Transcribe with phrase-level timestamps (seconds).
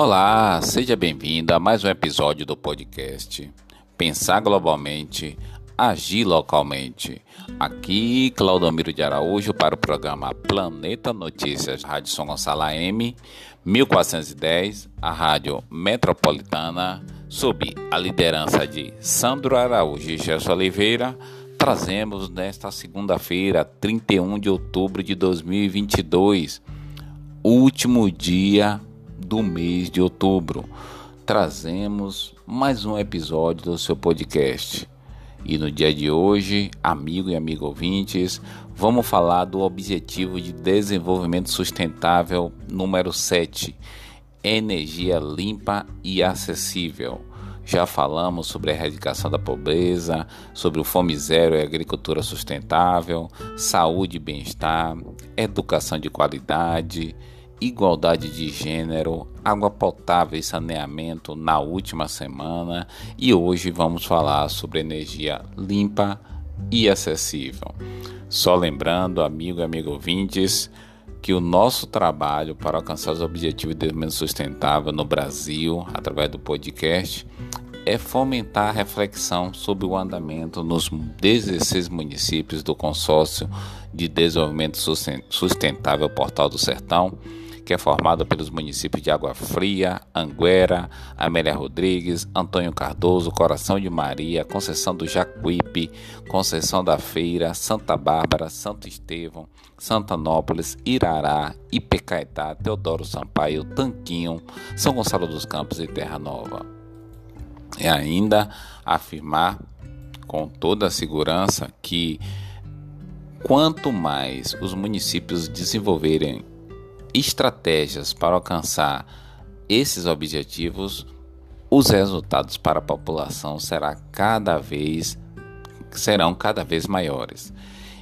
[0.00, 3.50] Olá, seja bem-vindo a mais um episódio do podcast
[3.96, 5.36] Pensar Globalmente,
[5.76, 7.20] Agir Localmente.
[7.58, 13.16] Aqui, Claudomiro de Araújo para o programa Planeta Notícias, Rádio São Gonçalo AM,
[13.64, 21.18] 1410, a Rádio Metropolitana, sob a liderança de Sandro Araújo e Gerson Oliveira,
[21.58, 26.62] trazemos nesta segunda-feira, 31 de outubro de 2022,
[27.42, 28.80] último dia
[29.18, 30.64] do mês de outubro.
[31.26, 34.88] Trazemos mais um episódio do seu podcast.
[35.44, 38.40] E no dia de hoje, amigo e amigo ouvintes,
[38.74, 43.74] vamos falar do Objetivo de Desenvolvimento Sustentável número 7:
[44.42, 47.20] energia limpa e acessível.
[47.64, 54.16] Já falamos sobre a erradicação da pobreza, sobre o fome zero e agricultura sustentável, saúde
[54.16, 54.96] e bem-estar,
[55.36, 57.14] educação de qualidade,
[57.60, 64.80] igualdade de gênero, água potável e saneamento na última semana e hoje vamos falar sobre
[64.80, 66.20] energia limpa
[66.70, 67.74] e acessível.
[68.28, 70.70] Só lembrando, amigo e amigo ouvintes,
[71.20, 76.38] que o nosso trabalho para alcançar os objetivos de desenvolvimento sustentável no Brasil, através do
[76.38, 77.26] podcast,
[77.84, 83.48] é fomentar a reflexão sobre o andamento nos 16 municípios do Consórcio
[83.92, 84.78] de Desenvolvimento
[85.30, 87.18] Sustentável Portal do Sertão
[87.68, 93.90] que é formada pelos municípios de Água Fria, Anguera, Amélia Rodrigues, Antônio Cardoso, Coração de
[93.90, 95.90] Maria, Conceição do Jacuípe,
[96.30, 104.40] Conceição da Feira, Santa Bárbara, Santo Estevão, Santanópolis, Irará, Ipecaetá, Teodoro Sampaio, Tanquinho,
[104.74, 106.64] São Gonçalo dos Campos e Terra Nova.
[107.78, 108.48] E ainda
[108.82, 109.58] afirmar
[110.26, 112.18] com toda a segurança que
[113.42, 116.42] quanto mais os municípios desenvolverem
[117.14, 119.06] estratégias para alcançar
[119.68, 121.06] esses objetivos,
[121.70, 125.18] os resultados para a população será cada vez
[125.90, 127.52] serão cada vez maiores.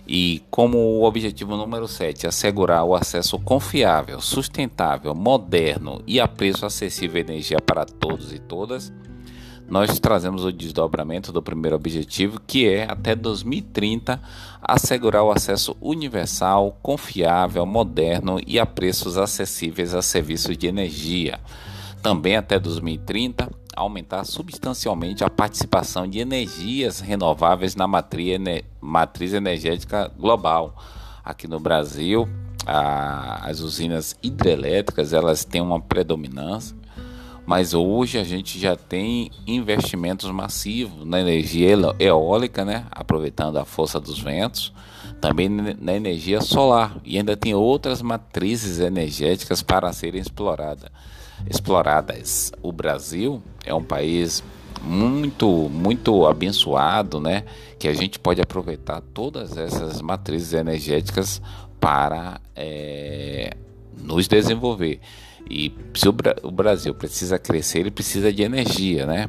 [0.08, 6.64] E como o objetivo número 7, assegurar o acesso confiável, sustentável, moderno e a preço
[6.64, 8.92] acessível à energia para todos e todas,
[9.68, 14.20] nós trazemos o desdobramento do primeiro objetivo, que é até 2030
[14.62, 21.40] assegurar o acesso universal, confiável, moderno e a preços acessíveis a serviços de energia.
[22.00, 30.76] Também até 2030 aumentar substancialmente a participação de energias renováveis na matriz energética global.
[31.24, 32.28] Aqui no Brasil,
[32.64, 36.76] as usinas hidrelétricas elas têm uma predominância
[37.46, 41.68] mas hoje a gente já tem investimentos massivos na energia
[41.98, 42.86] eólica, né?
[42.90, 44.72] aproveitando a força dos ventos,
[45.20, 50.90] também na energia solar e ainda tem outras matrizes energéticas para serem exploradas.
[51.48, 52.52] exploradas.
[52.60, 54.42] O Brasil é um país
[54.82, 57.44] muito, muito abençoado, né?
[57.78, 61.40] Que a gente pode aproveitar todas essas matrizes energéticas
[61.80, 63.56] para é,
[63.96, 65.00] nos desenvolver.
[65.48, 66.12] E se o,
[66.50, 69.28] Brasil precisa crescer, ele precisa de energia, né?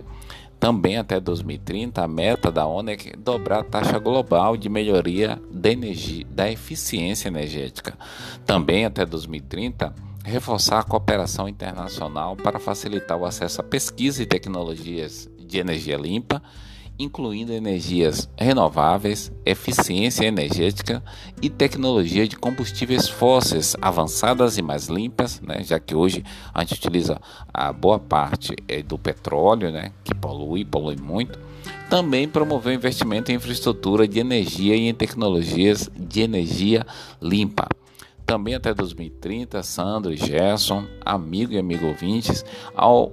[0.59, 5.69] Também até 2030, a meta da ONU é dobrar a taxa global de melhoria da,
[5.69, 7.94] energia, da eficiência energética.
[8.44, 15.29] Também até 2030, reforçar a cooperação internacional para facilitar o acesso a pesquisa e tecnologias
[15.38, 16.41] de energia limpa
[17.00, 21.03] incluindo energias renováveis, eficiência energética
[21.41, 26.74] e tecnologia de combustíveis fósseis avançadas e mais limpas, né, já que hoje a gente
[26.74, 27.19] utiliza
[27.53, 31.40] a boa parte é, do petróleo, né, que polui, polui muito.
[31.90, 36.86] Também promover investimento em infraestrutura de energia e em tecnologias de energia
[37.22, 37.68] limpa.
[38.27, 42.43] Também até 2030, Sandro e Gerson, amigo e amigo ouvintes,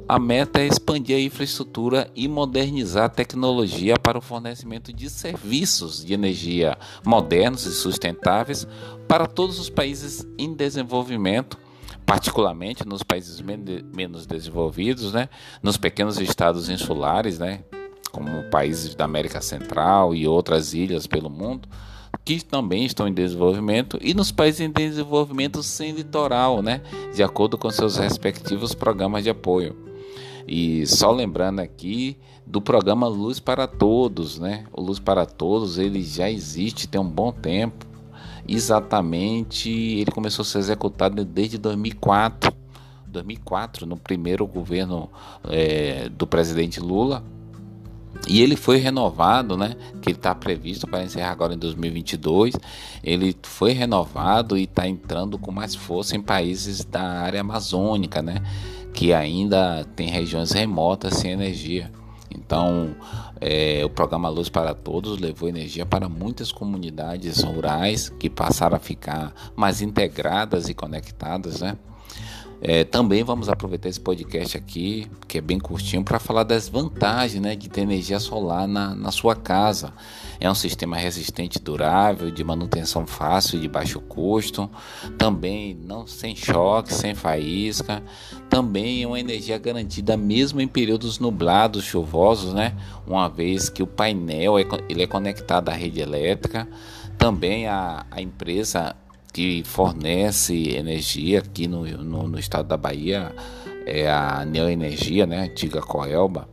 [0.09, 6.05] a meta é expandir a infraestrutura e modernizar a tecnologia para o fornecimento de serviços
[6.05, 6.77] de energia
[7.07, 8.67] modernos e sustentáveis
[9.07, 11.57] para todos os países em desenvolvimento
[12.05, 15.29] particularmente nos países menos desenvolvidos, né,
[15.63, 17.61] nos pequenos estados insulares, né,
[18.13, 21.67] como países da América Central e outras ilhas pelo mundo,
[22.25, 26.81] que também estão em desenvolvimento e nos países em desenvolvimento sem litoral, né,
[27.15, 29.77] de acordo com seus respectivos programas de apoio.
[30.47, 32.17] E só lembrando aqui
[32.47, 34.67] do programa Luz para Todos, né?
[34.73, 37.87] O Luz para Todos, ele já existe tem um bom tempo.
[38.47, 42.53] Exatamente, ele começou a ser executado desde 2004.
[43.07, 45.09] 2004, no primeiro governo
[45.45, 47.25] é, do presidente Lula,
[48.27, 49.77] e ele foi renovado, né?
[50.01, 52.55] Que ele está previsto para encerrar agora em 2022.
[53.03, 58.43] Ele foi renovado e está entrando com mais força em países da área amazônica, né?
[58.95, 61.91] que ainda tem regiões remotas sem energia.
[62.31, 62.95] Então,
[63.41, 68.81] é, o programa Luz para Todos levou energia para muitas comunidades rurais que passaram a
[68.81, 71.77] ficar mais integradas e conectadas, né?
[72.67, 77.43] É, também vamos aproveitar esse podcast aqui, que é bem curtinho, para falar das vantagens
[77.43, 79.93] né, de ter energia solar na, na sua casa.
[80.41, 84.71] É um sistema resistente, durável, de manutenção fácil, de baixo custo,
[85.19, 88.03] também não sem choque, sem faísca,
[88.49, 92.75] também é uma energia garantida mesmo em períodos nublados, chuvosos, né?
[93.07, 96.67] Uma vez que o painel é, ele é conectado à rede elétrica,
[97.19, 98.97] também a, a empresa
[99.35, 103.35] que fornece energia aqui no, no, no estado da Bahia
[103.85, 106.49] é a Neoenergia, né, antiga Coelba,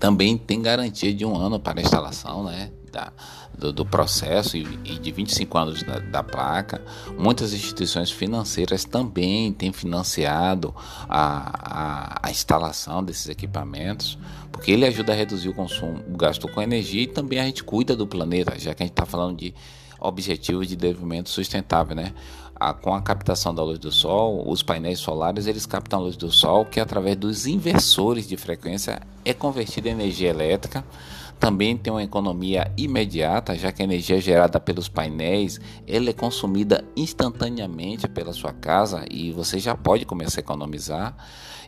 [0.00, 3.12] também tem garantia de um ano para a instalação né, da,
[3.56, 6.82] do, do processo e, e, de 25 anos da, da, placa.
[7.18, 10.74] Muitas instituições financeiras também têm financiado
[11.06, 14.18] a, a, a, instalação desses equipamentos,
[14.50, 17.62] porque ele ajuda a reduzir o consumo, o gasto com energia e também a gente
[17.62, 19.54] cuida do planeta, já que a gente está falando de
[20.06, 22.12] objetivos de desenvolvimento sustentável, né?
[22.58, 26.16] A, com a captação da luz do sol, os painéis solares eles captam a luz
[26.16, 30.82] do sol que através dos inversores de frequência é convertida em energia elétrica.
[31.38, 36.84] Também tem uma economia imediata, já que a energia gerada pelos painéis ela é consumida
[36.96, 41.16] instantaneamente pela sua casa e você já pode começar a economizar.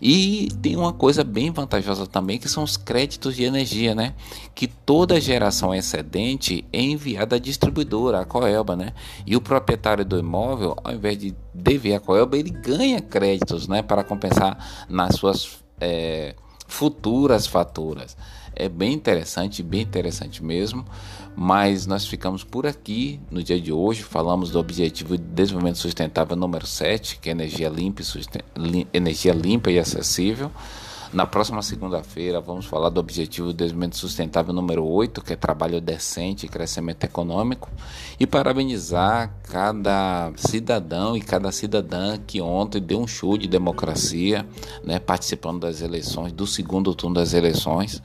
[0.01, 4.15] E tem uma coisa bem vantajosa também que são os créditos de energia, né?
[4.55, 8.93] Que toda geração excedente é enviada à distribuidora, a Coelba, né?
[9.27, 13.83] E o proprietário do imóvel, ao invés de dever a Coelba, ele ganha créditos, né?
[13.83, 16.35] Para compensar nas suas é,
[16.69, 18.17] futuras faturas.
[18.55, 20.85] É bem interessante, bem interessante mesmo.
[21.35, 24.03] Mas nós ficamos por aqui no dia de hoje.
[24.03, 29.71] Falamos do Objetivo de Desenvolvimento Sustentável número 7, que é energia limpa e, energia limpa
[29.71, 30.51] e acessível.
[31.11, 35.81] Na próxima segunda-feira vamos falar do Objetivo de Desenvolvimento Sustentável número 8, que é trabalho
[35.81, 37.71] decente e crescimento econômico,
[38.21, 44.47] e parabenizar cada cidadão e cada cidadã que ontem deu um show de democracia,
[44.85, 48.03] né, participando das eleições, do segundo turno das eleições.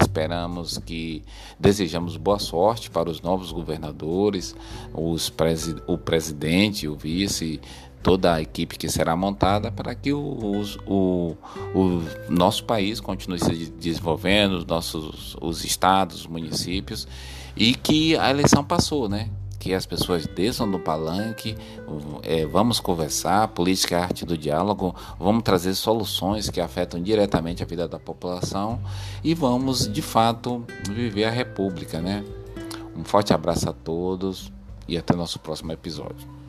[0.00, 1.22] Esperamos que
[1.58, 4.54] desejamos boa sorte para os novos governadores,
[4.94, 7.60] os presi o presidente, o vice,
[8.02, 11.36] toda a equipe que será montada para que o, o,
[11.74, 17.06] o nosso país continue se desenvolvendo, os nossos os estados, os municípios
[17.56, 19.30] e que a eleição passou, né?
[19.60, 21.54] que as pessoas desçam do palanque,
[22.22, 27.66] é, vamos conversar, política é arte do diálogo, vamos trazer soluções que afetam diretamente a
[27.66, 28.80] vida da população
[29.22, 32.24] e vamos de fato viver a república, né?
[32.96, 34.50] Um forte abraço a todos
[34.88, 36.39] e até nosso próximo episódio.